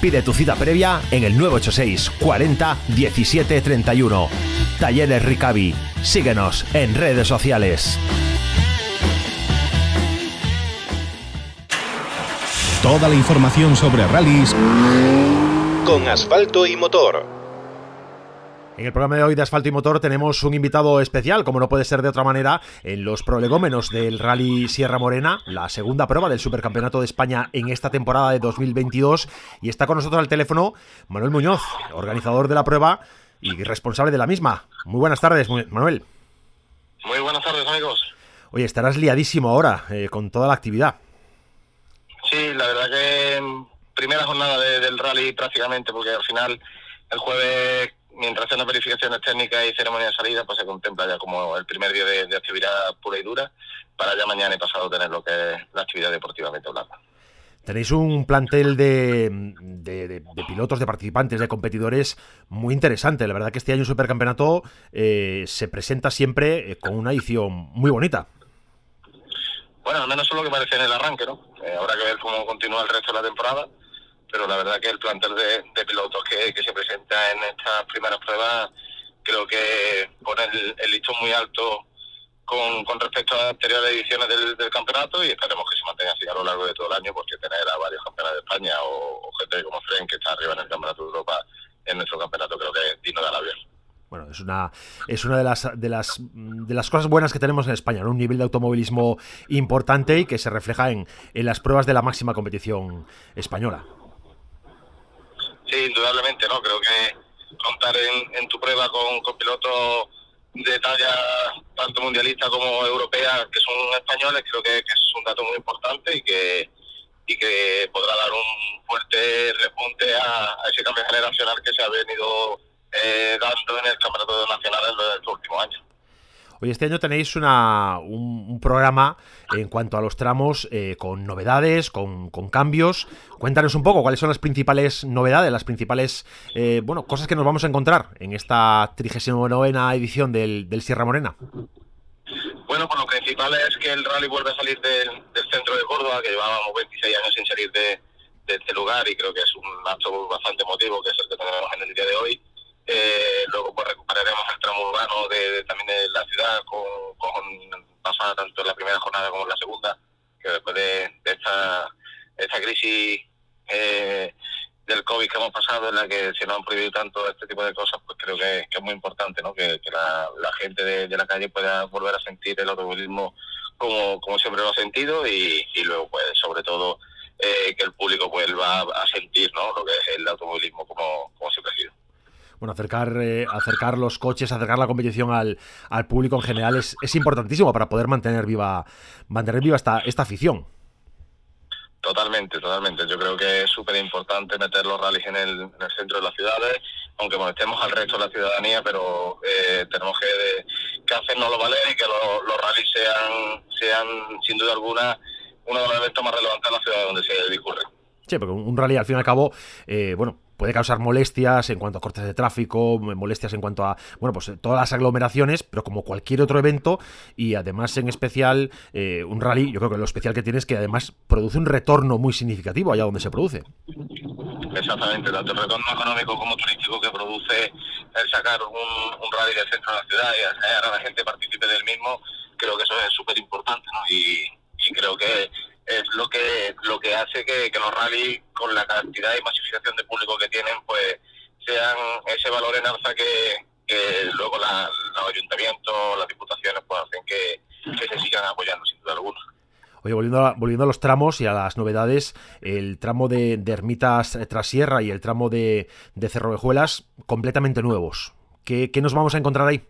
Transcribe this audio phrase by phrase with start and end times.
[0.00, 4.28] Pide tu cita previa en el 986 40 17 31.
[4.78, 5.74] Talleres Ricavi.
[6.02, 7.98] Síguenos en redes sociales.
[12.82, 14.54] Toda la información sobre rallies
[15.84, 17.35] con asfalto y motor.
[18.78, 21.68] En el programa de hoy de Asfalto y Motor tenemos un invitado especial, como no
[21.68, 26.28] puede ser de otra manera, en los prolegómenos del Rally Sierra Morena, la segunda prueba
[26.28, 29.30] del Supercampeonato de España en esta temporada de 2022.
[29.62, 30.74] Y está con nosotros al teléfono
[31.08, 31.62] Manuel Muñoz,
[31.94, 33.00] organizador de la prueba
[33.40, 34.66] y responsable de la misma.
[34.84, 36.04] Muy buenas tardes, Manuel.
[37.06, 38.12] Muy buenas tardes, amigos.
[38.50, 40.96] Oye, estarás liadísimo ahora eh, con toda la actividad.
[42.30, 46.60] Sí, la verdad que primera jornada del rally prácticamente, porque al final
[47.10, 51.18] el jueves mientras hacen las verificaciones técnicas y ceremonia de salida, pues se contempla ya
[51.18, 53.50] como el primer día de, actividad pura y dura,
[53.96, 56.94] para ya mañana y pasado tener lo que es la actividad deportivamente hablando.
[57.64, 59.28] Tenéis un plantel de,
[59.60, 62.16] de, pilotos, de participantes, de competidores
[62.48, 63.26] muy interesante.
[63.26, 67.70] La verdad que este año el Supercampeonato eh, se presenta siempre eh, con una edición
[67.72, 68.28] muy bonita.
[69.82, 71.40] Bueno, al menos es lo que parece en el arranque, ¿no?
[71.64, 73.66] Eh, habrá que ver cómo continúa el resto de la temporada
[74.36, 78.68] pero la verdad que el plantel de, pilotos que, se presenta en estas primeras pruebas
[79.22, 80.44] creo que pone
[80.76, 81.86] el, listón muy alto
[82.44, 86.44] con, respecto a anteriores ediciones del, campeonato y esperemos que se mantenga así a lo
[86.44, 89.80] largo de todo el año porque tener a varios campeones de España o, gente como
[89.80, 91.38] Fren que está arriba en el campeonato de Europa
[91.86, 93.54] en nuestro campeonato creo que es digno de alabar.
[94.10, 94.70] Bueno, es una,
[95.08, 98.18] es una de las, de las de las cosas buenas que tenemos en España, un
[98.18, 99.16] nivel de automovilismo
[99.48, 103.86] importante y que se refleja en, en las pruebas de la máxima competición española.
[105.68, 106.60] Sí, indudablemente, ¿no?
[106.62, 110.08] Creo que contar en, tu prueba con, con, pilotos
[110.54, 111.14] de talla
[111.76, 116.22] tanto mundialista como europea que son españoles, creo que, es un dato muy importante y
[116.22, 116.70] que
[117.28, 122.60] y que podrá dar un fuerte repunte a, ese cambio generacional que se ha venido
[122.92, 125.82] eh, dando en el Campeonato Nacional en los últimos años.
[126.60, 129.18] Hoy este año tenéis una, un, programa
[129.54, 133.06] en cuanto a los tramos eh, con novedades, con, cambios.
[133.38, 136.24] Cuéntanos un poco cuáles son las principales novedades, las principales
[136.54, 141.36] eh, bueno cosas que nos vamos a encontrar en esta 39 edición del, Sierra Morena.
[142.66, 145.10] Bueno, pues lo principal es que el rally vuelve a salir del,
[145.50, 148.00] centro de Córdoba, que llevábamos 26 años sin salir de,
[148.46, 151.70] este lugar y creo que es un acto bastante emotivo, que es el que tenemos
[151.76, 152.40] en el día de hoy.
[152.86, 156.84] Eh, luego pues recuperaremos el tramo urbano de, también de la ciudad con,
[158.02, 159.98] pasada tanto en la primera jornada como en la segunda,
[160.40, 161.88] que después de, esta,
[162.36, 163.22] esta crisis
[163.68, 164.32] eh,
[164.86, 167.64] del COVID que hemos pasado, en la que se nos han prohibido tanto este tipo
[167.64, 169.52] de cosas, pues creo que, es muy importante ¿no?
[169.52, 173.34] que, la, gente de, la calle pueda volver a sentir el automovilismo
[173.76, 177.00] como, como siempre lo ha sentido y, luego pues sobre todo
[177.40, 179.72] eh, que el público vuelva a sentir ¿no?
[179.76, 181.92] lo que es el automovilismo como, como siempre ha sido
[182.58, 185.58] bueno, acercar, eh, acercar los coches, acercar la competición al,
[185.90, 188.84] al público en general es, es, importantísimo para poder mantener viva,
[189.28, 190.66] mantener viva esta, esta afición.
[192.00, 193.06] Totalmente, totalmente.
[193.08, 196.24] Yo creo que es súper importante meter los rallies en el, en el, centro de
[196.24, 196.80] las ciudades,
[197.18, 200.64] aunque molestemos al resto de la ciudadanía, pero eh, tenemos que,
[201.04, 204.06] que hacernos valer y que los rallies sean, sean,
[204.42, 205.18] sin duda alguna,
[205.66, 207.82] uno de los eventos más relevantes de la ciudad donde se discurre.
[208.26, 209.52] Sí, porque un rally al fin y al cabo,
[209.86, 213.96] eh, bueno, puede causar molestias en cuanto a cortes de tráfico, molestias en cuanto a,
[214.20, 216.98] bueno, pues todas las aglomeraciones, pero como cualquier otro evento
[217.36, 220.66] y además en especial eh, un rally, yo creo que lo especial que tiene es
[220.66, 223.62] que además produce un retorno muy significativo allá donde se produce.
[224.74, 229.92] Exactamente, tanto el retorno económico como turístico que produce el sacar un, rally del centro
[229.92, 232.20] de la ciudad y hacer a la gente participe del mismo,
[232.56, 234.00] creo que eso es súper importante, ¿no?
[234.08, 235.50] y creo que
[235.86, 240.04] es lo que lo que hace que, los rallies con la cantidad y masificación de
[240.04, 241.18] público que tienen pues
[241.64, 241.96] sean
[242.26, 243.64] ese valor en alza que,
[244.34, 249.38] luego los ayuntamientos las diputaciones pues hacen que, se sigan apoyando sin duda alguna
[250.02, 253.72] Oye, volviendo a, volviendo a los tramos y a las novedades, el tramo de, de
[253.72, 258.32] Ermitas Trasierra y el tramo de, de Cerrovejuelas completamente nuevos.
[258.64, 259.84] ¿Qué, ¿Qué nos vamos a encontrar ahí?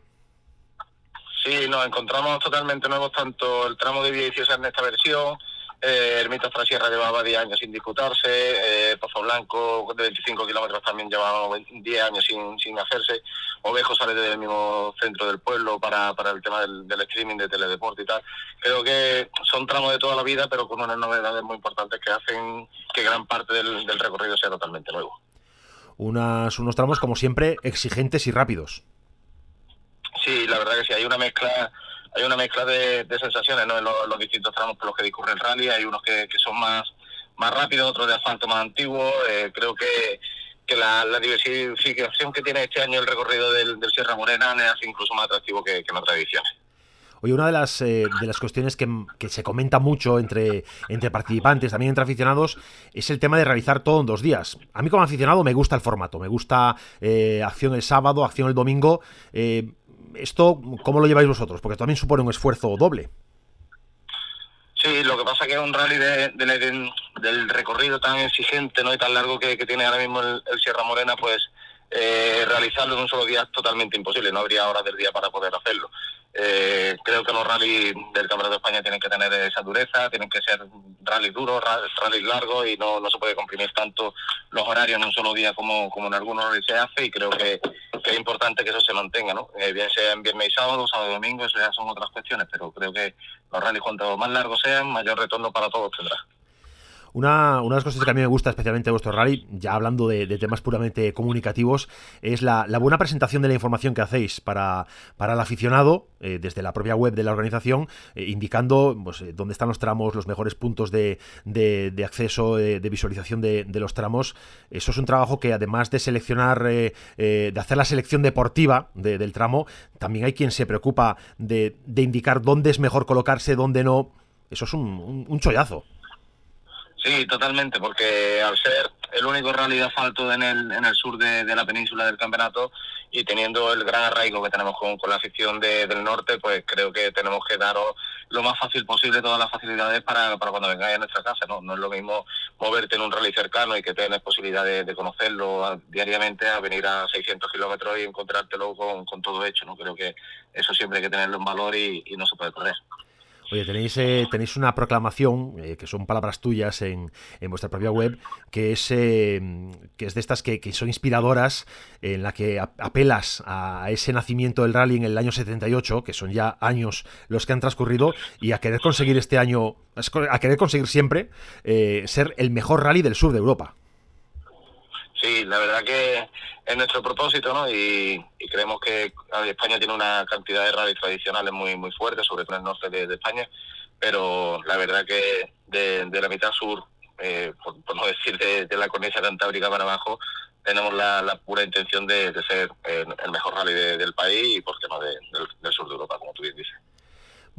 [1.44, 5.38] Sí, nos encontramos totalmente nuevos tanto el tramo de Villaviciosa en esta versión,
[5.80, 11.10] eh, Ermitas Trasierra llevaba 10 años sin disputarse, eh, Pozo Blanco de 25 kilómetros también
[11.10, 13.22] llevaba 10 años sin, sin hacerse,
[13.62, 17.48] Ovejo sale del mismo centro del pueblo para, para el tema del, del, streaming, de
[17.48, 18.22] teledeporte y tal.
[18.60, 22.12] Creo que son tramos de toda la vida, pero con unas novedades muy importantes que
[22.12, 25.20] hacen que gran parte del, del recorrido sea totalmente nuevo.
[25.96, 28.84] Unas, unos tramos, como siempre, exigentes y rápidos.
[30.24, 31.72] Sí, la verdad que sí, hay una mezcla
[32.14, 33.78] hay una mezcla de, sensaciones ¿no?
[33.78, 35.68] en, los, distintos tramos por los que discurre el rally.
[35.68, 36.82] Hay unos que, son más,
[37.36, 39.10] más rápidos, otros de asfalto más antiguo.
[39.30, 40.20] Eh, creo que,
[40.66, 44.86] que la, diversificación que tiene este año el recorrido del, del Sierra Morena le hace
[44.86, 46.52] incluso más atractivo que, que en otras ediciones.
[47.22, 48.88] Oye, una de las, eh, de las cuestiones que,
[49.18, 52.58] que, se comenta mucho entre, entre participantes, también entre aficionados,
[52.92, 54.58] es el tema de realizar todo en dos días.
[54.72, 58.48] A mí como aficionado me gusta el formato, me gusta eh, acción el sábado, acción
[58.48, 59.00] el domingo.
[59.32, 59.70] Eh,
[60.14, 61.60] ¿Esto cómo lo lleváis vosotros?
[61.60, 63.10] Porque también supone un esfuerzo doble.
[64.74, 68.92] Sí, lo que pasa que un rally de, de, de, del recorrido tan exigente ¿no?
[68.92, 71.50] y tan largo que, tiene ahora mismo el, el Sierra Morena, pues
[71.90, 75.30] eh, realizarlo en un solo día es totalmente imposible, no habría horas del día para
[75.30, 75.90] poder hacerlo.
[76.34, 80.28] Eh, creo que los rallies del Campeonato de España tienen que tener esa dureza, tienen
[80.28, 80.60] que ser
[81.02, 81.62] rallies duros,
[82.02, 84.12] rallies largos y no, no se puede comprimir tanto
[84.50, 87.30] los horarios en un solo día como, como en algunos rallies se hace y creo
[87.30, 87.60] que,
[88.06, 89.48] que es importante que eso se mantenga, ¿no?
[89.58, 92.46] Eh, bien sea en viernes y sábado, sábado y domingo, eso ya son otras cuestiones,
[92.48, 93.16] pero creo que
[93.50, 96.16] los rallies cuanto más largos sean, mayor retorno para todos tendrá.
[97.16, 99.72] Una, una, de las cosas que a mí me gusta especialmente de vuestro rally, ya
[99.72, 101.88] hablando de, temas puramente comunicativos,
[102.20, 104.86] es la, buena presentación de la información que hacéis para,
[105.16, 109.32] para el aficionado, eh, desde la propia web de la organización, eh, indicando pues, eh,
[109.32, 114.36] dónde están los tramos, los mejores puntos de, de, acceso, de, visualización de, los tramos.
[114.68, 116.92] Eso es un trabajo que además de seleccionar, de
[117.56, 119.66] hacer la selección deportiva del tramo,
[119.98, 124.12] también hay quien se preocupa de, indicar dónde es mejor colocarse, dónde no.
[124.50, 125.84] Eso es un, un, un chollazo.
[127.06, 131.16] Sí, totalmente, porque al ser el único rally de asfalto en el, en el sur
[131.16, 132.72] de, de la península del campeonato
[133.12, 136.64] y teniendo el gran arraigo que tenemos con, con la afición de, del norte, pues
[136.66, 137.94] creo que tenemos que daros
[138.30, 141.46] lo más fácil posible todas las facilidades para, para cuando vengáis a nuestra casa.
[141.46, 141.60] ¿no?
[141.60, 142.26] no es lo mismo
[142.58, 146.84] moverte en un rally cercano y que tengas posibilidad de, conocerlo a, diariamente a venir
[146.88, 149.64] a 600 kilómetros y encontrártelo con, con todo hecho.
[149.64, 150.16] no Creo que
[150.52, 152.74] eso siempre hay que tenerlo en valor y, y no se puede perder.
[153.52, 157.92] Oye, tenéis, eh, tenéis una proclamación, eh, que son palabras tuyas en, en, vuestra propia
[157.92, 158.18] web,
[158.50, 159.40] que es, eh,
[159.96, 161.66] que es de estas que, que, son inspiradoras,
[162.02, 166.32] en la que apelas a ese nacimiento del rally en el año 78, que son
[166.32, 169.76] ya años los que han transcurrido, y a querer conseguir este año,
[170.30, 171.30] a querer conseguir siempre
[171.64, 173.76] ser el mejor rally del sur de Europa.
[175.26, 176.28] Sí, la verdad que
[176.64, 177.68] es nuestro propósito, ¿no?
[177.68, 179.12] Y, creemos que
[179.46, 182.88] España tiene una cantidad de rallies tradicionales muy muy fuertes, sobre todo en el norte
[182.90, 183.48] de, España,
[183.98, 186.84] pero la verdad que de, la mitad sur,
[187.18, 190.16] eh, por, no decir de, la cornisa cantábrica para abajo,
[190.62, 194.60] tenemos la, la pura intención de, ser eh, el mejor rally de, del país y,
[194.60, 195.18] por qué no, del,
[195.60, 196.76] del sur de Europa, como tú bien dices.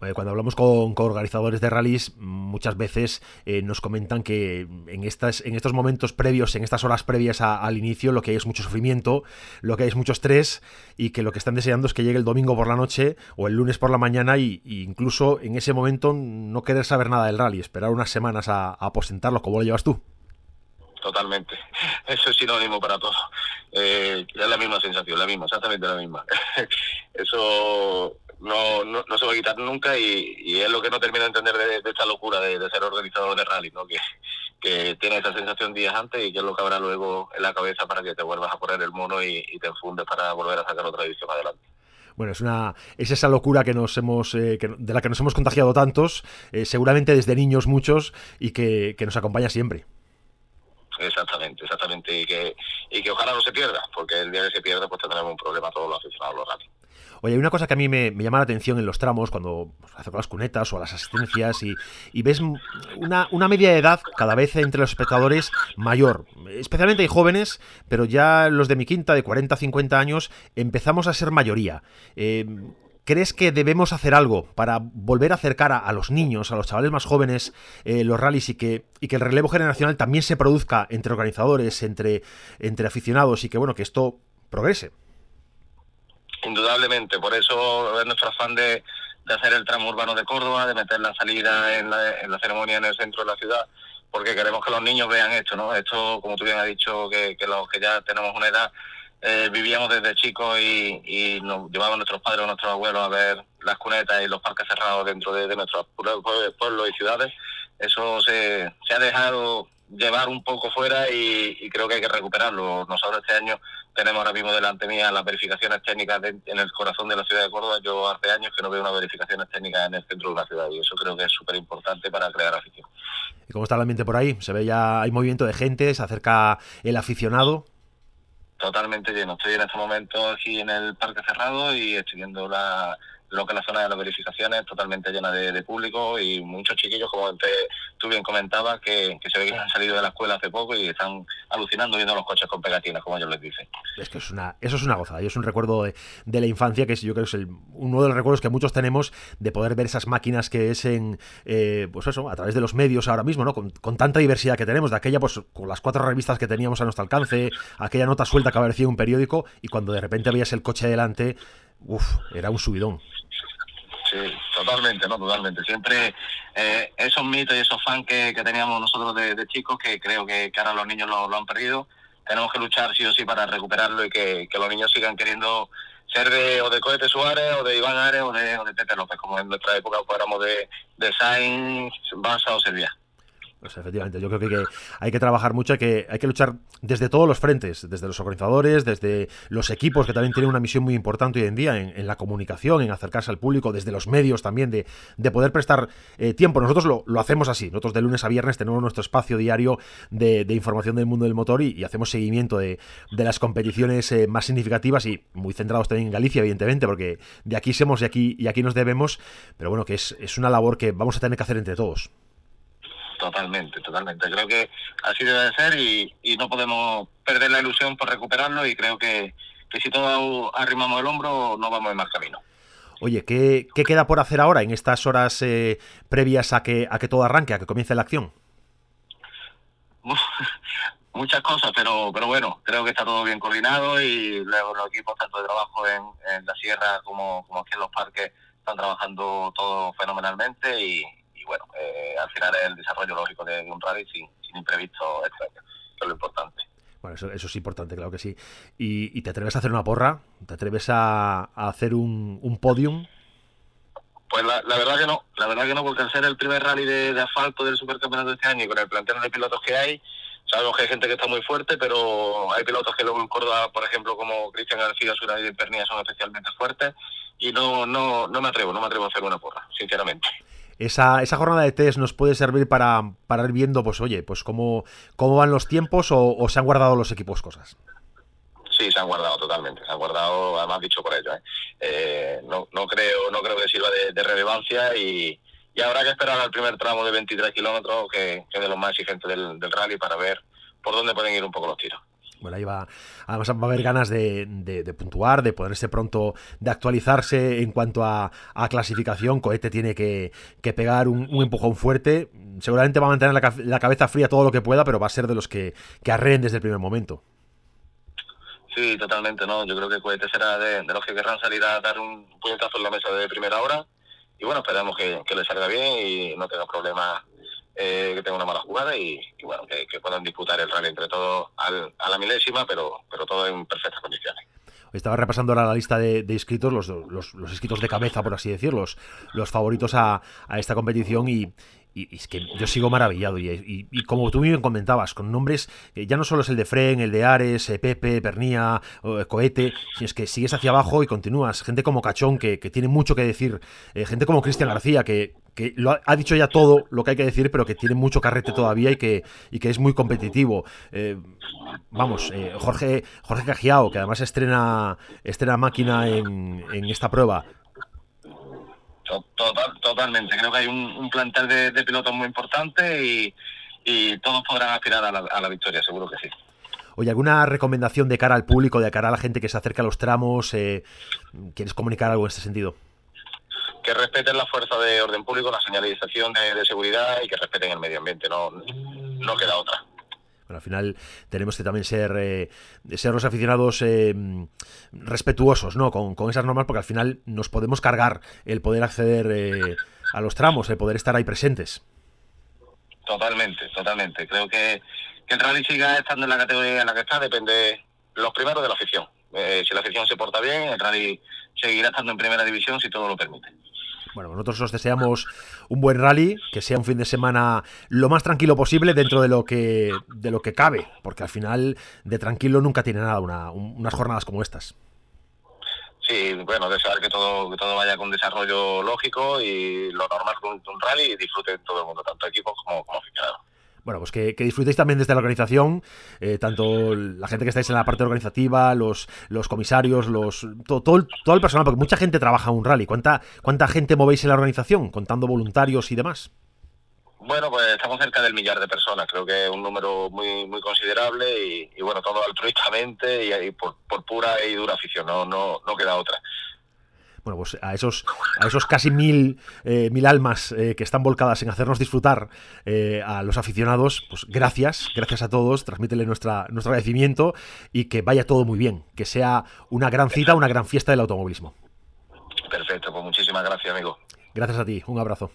[0.04, 5.04] Eh, cuando hablamos con, con, organizadores de rallies, muchas veces eh, nos comentan que en,
[5.04, 8.46] estas, en estos momentos previos, en estas horas previas al inicio, lo que hay es
[8.46, 9.24] mucho sufrimiento,
[9.62, 10.62] lo que hay es mucho estrés
[10.98, 13.48] y que lo que están deseando es que llegue el domingo por la noche o
[13.48, 17.40] el lunes por la mañana y, incluso en ese momento no querer saber nada del
[17.40, 19.42] rally, esperar unas semanas a, a aposentarlo.
[19.42, 20.00] ¿Cómo lo llevas tú?
[21.02, 21.58] totalmente.
[22.08, 23.16] Eso es sinónimo para todo.
[23.72, 26.26] Eh, es la misma sensación, la misma, exactamente la misma.
[27.14, 31.00] Eso no, no, no, se va a quitar nunca y, y, es lo que no
[31.00, 33.86] termino de entender de, de esta locura de, de, ser organizador de rally, ¿no?
[33.88, 33.98] Que,
[34.60, 37.54] que tiene esa sensación días antes y que es lo que habrá luego en la
[37.54, 40.60] cabeza para que te vuelvas a poner el mono y, y te enfundes para volver
[40.60, 41.62] a sacar otra edición adelante.
[42.18, 45.20] Bueno, es una es esa locura que nos hemos eh, que, de la que nos
[45.20, 49.86] hemos contagiado tantos, eh, seguramente desde niños muchos y que, que nos acompaña siempre.
[51.00, 52.56] Exactamente, exactamente, y que,
[52.90, 55.38] y que ojalá no se pierda, porque el día que se pierda pues tendremos un
[55.38, 56.70] problema todos los aficionados a los rally.
[57.22, 59.74] Oye, hay una cosa que a mí me, llama la atención en los tramos, cuando
[59.96, 62.42] hace con las cunetas o las asistencias, y, ves
[62.98, 66.26] una, una, media edad cada vez entre los espectadores mayor.
[66.50, 71.14] Especialmente hay jóvenes, pero ya los de mi quinta, de 40 50 años, empezamos a
[71.14, 71.84] ser mayoría.
[72.16, 72.46] Eh,
[73.08, 76.68] ¿Crees que debemos hacer algo para volver a acercar a, a los niños, a los
[76.68, 77.54] chavales más jóvenes,
[77.86, 81.84] eh, los rallies y que, y que el relevo generacional también se produzca entre organizadores,
[81.84, 82.24] entre,
[82.60, 84.20] entre aficionados y que, bueno, que esto
[84.50, 84.92] progrese?
[86.48, 88.82] Indudablemente, por eso es nuestro afán de,
[89.26, 92.40] de hacer el tramo urbano de Córdoba, de meter la salida en la, en la
[92.40, 93.68] ceremonia en el centro de la ciudad,
[94.10, 95.76] porque queremos que los niños vean esto, ¿no?
[95.76, 98.72] Esto, como tú bien has dicho, que, los que ya tenemos una edad,
[99.22, 103.44] eh, vivíamos desde chicos y, y nos llevaban nuestros padres o nuestros abuelos a ver
[103.64, 107.34] las cunetas y los parques cerrados dentro de, de nuestros pueblos y ciudades.
[107.78, 112.08] Eso se, se ha dejado llevar un poco fuera y, y, creo que hay que
[112.08, 112.86] recuperarlo.
[112.88, 113.60] Nosotros este año
[113.96, 117.44] tenemos ahora mismo delante mía las verificaciones técnicas de, en el corazón de la ciudad
[117.44, 117.80] de Córdoba.
[117.84, 120.68] Yo hace años que no veo unas verificaciones técnicas en el centro de la ciudad
[120.70, 122.88] y eso creo que es súper importante para crear afición.
[123.48, 124.38] ¿Y cómo está el ambiente por ahí?
[124.40, 125.94] ¿Se ve ya, hay movimiento de gente?
[125.94, 127.66] ¿Se acerca el aficionado?
[128.58, 129.34] Totalmente lleno.
[129.34, 132.98] Estoy en este momento aquí en el parque cerrado y estoy viendo la,
[133.30, 137.10] lo que es la zona de las verificaciones totalmente llena de, público y muchos chiquillos,
[137.10, 137.48] como te,
[137.98, 140.76] tú bien comentabas, que, que, se ve que han salido de la escuela hace poco
[140.76, 143.68] y están alucinando viendo los coches con pegatinas, como ellos les dicen.
[143.98, 146.48] Es que es una, eso es una gozada, y es un recuerdo de, de, la
[146.48, 149.12] infancia que es, yo creo que es el, uno de los recuerdos que muchos tenemos
[149.40, 152.74] de poder ver esas máquinas que es en, eh, pues eso, a través de los
[152.76, 153.54] medios ahora mismo, ¿no?
[153.54, 156.80] Con, con, tanta diversidad que tenemos, de aquella, pues con las cuatro revistas que teníamos
[156.82, 160.32] a nuestro alcance, aquella nota suelta que aparecía en un periódico y cuando de repente
[160.32, 161.36] veías el coche delante,
[161.86, 163.00] uff, era un subidón.
[164.56, 165.18] Totalmente, ¿no?
[165.18, 165.64] Totalmente.
[165.64, 166.14] Siempre
[166.56, 170.52] eh, esos mitos y esos fans que, que teníamos nosotros de, chicos, que creo que,
[170.58, 171.88] ahora los niños lo, han perdido,
[172.28, 175.70] tenemos que luchar sí o sí para recuperarlo y que, que los niños sigan queriendo
[176.14, 178.96] ser de o de Cohete Suárez o de Iván Ares o de, o de Tete
[178.96, 182.96] López, como en nuestra época fuéramos de, de Sainz, Basa o Silvia.
[183.60, 184.64] Pues efectivamente, yo creo que
[185.00, 188.20] hay, que trabajar mucho, hay que, hay que luchar desde todos los frentes, desde los
[188.20, 192.06] organizadores, desde los equipos que también tienen una misión muy importante hoy en día en,
[192.06, 194.86] la comunicación, en acercarse al público, desde los medios también, de,
[195.18, 196.62] de poder prestar eh, tiempo.
[196.62, 199.80] Nosotros lo, hacemos así, nosotros de lunes a viernes tenemos nuestro espacio diario
[200.12, 202.78] de, información del mundo del motor y, y hacemos seguimiento de,
[203.12, 207.58] de las competiciones eh, más significativas y muy centrados también en Galicia, evidentemente, porque de
[207.58, 209.20] aquí somos y aquí, y aquí nos debemos,
[209.58, 212.12] pero bueno, que es, es una labor que vamos a tener que hacer entre todos.
[213.18, 214.30] Totalmente, totalmente.
[214.30, 214.70] Creo que
[215.04, 218.98] así debe de ser y, y, no podemos perder la ilusión por recuperarlo y creo
[218.98, 219.34] que,
[219.70, 222.40] que si todos arrimamos el hombro no vamos en más camino.
[223.00, 227.00] Oye, ¿qué, ¿qué, queda por hacer ahora en estas horas eh, previas a que, a
[227.00, 228.34] que todo arranque, a que comience la acción?
[230.04, 230.20] Uf,
[231.14, 235.16] muchas cosas, pero pero bueno, creo que está todo bien coordinado y luego los equipos,
[235.18, 236.04] tanto de trabajo en,
[236.36, 241.04] en la sierra como, como aquí en los parques, están trabajando todo fenomenalmente y,
[241.48, 245.26] bueno, eh, al final es el desarrollo lógico de, de un rally sin, sin imprevisto
[245.26, 246.64] extraño, que es lo importante.
[247.02, 248.36] Bueno, eso, eso, es importante, claro que sí.
[248.78, 250.20] ¿Y, y te atreves a hacer una porra?
[250.46, 253.06] ¿Te atreves a, a hacer un, un, podium?
[254.30, 256.62] Pues la, la, verdad que no, la verdad que no, porque al ser el primer
[256.62, 259.62] rally de, de asfalto del supercampeonato de este año y con el plantel de pilotos
[259.66, 260.02] que hay,
[260.46, 263.72] sabemos que hay gente que está muy fuerte, pero hay pilotos que luego en Córdoba,
[263.72, 266.94] por ejemplo, como Cristian García, Suray y Pernia, son especialmente fuertes
[267.38, 270.28] y no, no, no me atrevo, no me atrevo a hacer una porra, sinceramente
[270.80, 274.44] esa, esa jornada de test nos puede servir para, para ir viendo, pues oye, pues
[274.44, 277.78] cómo, cómo van los tiempos o, o, se han guardado los equipos cosas.
[278.70, 281.34] Sí, se han guardado totalmente, se han guardado, además dicho por ellos.
[281.36, 281.42] ¿eh?
[281.80, 285.40] Eh, no, no, creo, no creo que sirva de, de relevancia y,
[285.74, 288.78] y, habrá que esperar al primer tramo de 23 kilómetros, que, que es de los
[288.78, 290.44] más exigentes del, del rally, para ver
[290.84, 292.00] por dónde pueden ir un poco los tiros.
[292.42, 292.88] Bueno, ahí va.
[293.26, 298.04] Además, va a haber ganas de, de, puntuar, de ponerse pronto, de actualizarse en cuanto
[298.04, 299.40] a, a clasificación.
[299.40, 302.30] Cohete tiene que, que pegar un, empujón fuerte.
[302.60, 305.28] Seguramente va a mantener la, cabeza fría todo lo que pueda, pero va a ser
[305.28, 307.24] de los que, que arreen desde el primer momento.
[308.76, 309.66] Sí, totalmente, ¿no?
[309.66, 312.78] Yo creo que Cohete será de, de los que querrán salir a dar un puñetazo
[312.78, 313.86] en la mesa de primera hora.
[314.38, 317.24] Y bueno, esperamos que, que le salga bien y no tenga problemas
[317.80, 321.48] eh, que tenga una mala jugada y, bueno, que, puedan disputar el rally entre todos
[321.58, 324.48] al, a la milésima, pero, pero todo en perfectas condiciones.
[324.94, 328.50] Estaba repasando ahora la lista de, inscritos, los, los, los, inscritos de cabeza, por así
[328.50, 328.98] decirlo, los,
[329.34, 330.22] los favoritos a,
[330.58, 331.54] esta competición y,
[331.98, 333.40] y, es que yo sigo maravillado.
[333.40, 337.12] Y, como tú bien comentabas, con nombres, ya no solo es el de Fren, el
[337.12, 341.64] de Ares, eh, Pepe, Pernía, eh, Cohete, sino es que sigues hacia abajo y continúas.
[341.64, 343.60] Gente como Cachón, que, que tiene mucho que decir.
[343.96, 347.18] Eh, gente como Cristian García, que, que lo ha, dicho ya todo lo que hay
[347.18, 350.66] que decir, pero que tiene mucho carrete todavía y que, y que es muy competitivo.
[351.90, 357.46] Vamos, Jorge, Jorge Cajiao, que además estrena, estrena máquina en, en esta prueba.
[359.08, 363.34] Total, totalmente, creo que hay un, un plantel de, de, pilotos muy importante y,
[363.86, 366.30] y todos podrán aspirar a la, a la, victoria, seguro que sí.
[366.98, 369.82] Oye, ¿alguna recomendación de cara al público, de cara a la gente que se acerca
[369.82, 370.54] a los tramos?
[370.54, 370.84] Eh,
[371.56, 372.76] ¿Quieres comunicar algo en este sentido?
[373.84, 377.72] que respeten la fuerza de orden público, la señalización de, de, seguridad y que respeten
[377.72, 379.86] el medio ambiente, no, no queda otra.
[380.48, 380.96] Bueno, al final
[381.30, 382.50] tenemos que también ser, eh,
[382.96, 384.16] ser los aficionados eh,
[384.94, 385.92] respetuosos ¿no?
[385.92, 389.76] Con, con, esas normas porque al final nos podemos cargar el poder acceder eh,
[390.14, 391.84] a los tramos, el poder estar ahí presentes.
[393.06, 394.28] Totalmente, totalmente.
[394.28, 394.82] Creo que,
[395.26, 397.84] que el rally siga estando en la categoría en la que está depende
[398.16, 399.08] los primeros de la afición.
[399.34, 401.20] Eh, si la afición se porta bien, el rally
[401.56, 403.50] seguirá estando en primera división si todo lo permite.
[404.18, 405.28] Bueno, nosotros os deseamos
[405.70, 409.28] un buen rally, que sea un fin de semana lo más tranquilo posible dentro de
[409.28, 413.52] lo que, de lo que cabe, porque al final de tranquilo nunca tiene nada una,
[413.52, 414.74] unas jornadas como estas.
[416.00, 420.50] Sí, bueno, desear que todo, que todo vaya con desarrollo lógico y lo normal de
[420.50, 423.47] un, rally y disfruten todo el mundo, tanto equipos como, como aficionados
[423.88, 425.82] bueno, pues que, disfrutéis también desde la organización,
[426.20, 430.82] eh, tanto la gente que estáis en la parte organizativa, los, los comisarios, los todo,
[430.84, 432.86] todo, el, personal, porque mucha gente trabaja en un rally.
[432.86, 436.32] ¿Cuánta, ¿Cuánta gente movéis en la organización, contando voluntarios y demás?
[437.20, 440.60] Bueno, pues estamos cerca del millar de personas, creo que es un número muy muy
[440.60, 445.76] considerable y, bueno, todo altruistamente y, por, por, pura y dura afición, no, no, no
[445.78, 446.20] queda otra
[447.28, 448.06] bueno, pues a esos,
[448.40, 452.30] a esos casi mil, eh, mil almas eh, que están volcadas en hacernos disfrutar
[452.66, 457.34] eh, a los aficionados, pues gracias, gracias a todos, transmítele nuestra, nuestro agradecimiento
[457.74, 461.02] y que vaya todo muy bien, que sea una gran cita, una gran fiesta del
[461.02, 461.54] automovilismo.
[462.50, 463.98] Perfecto, pues muchísimas gracias, amigo.
[464.34, 465.30] Gracias a ti, un abrazo.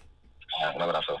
[0.75, 1.17] Un abrazo.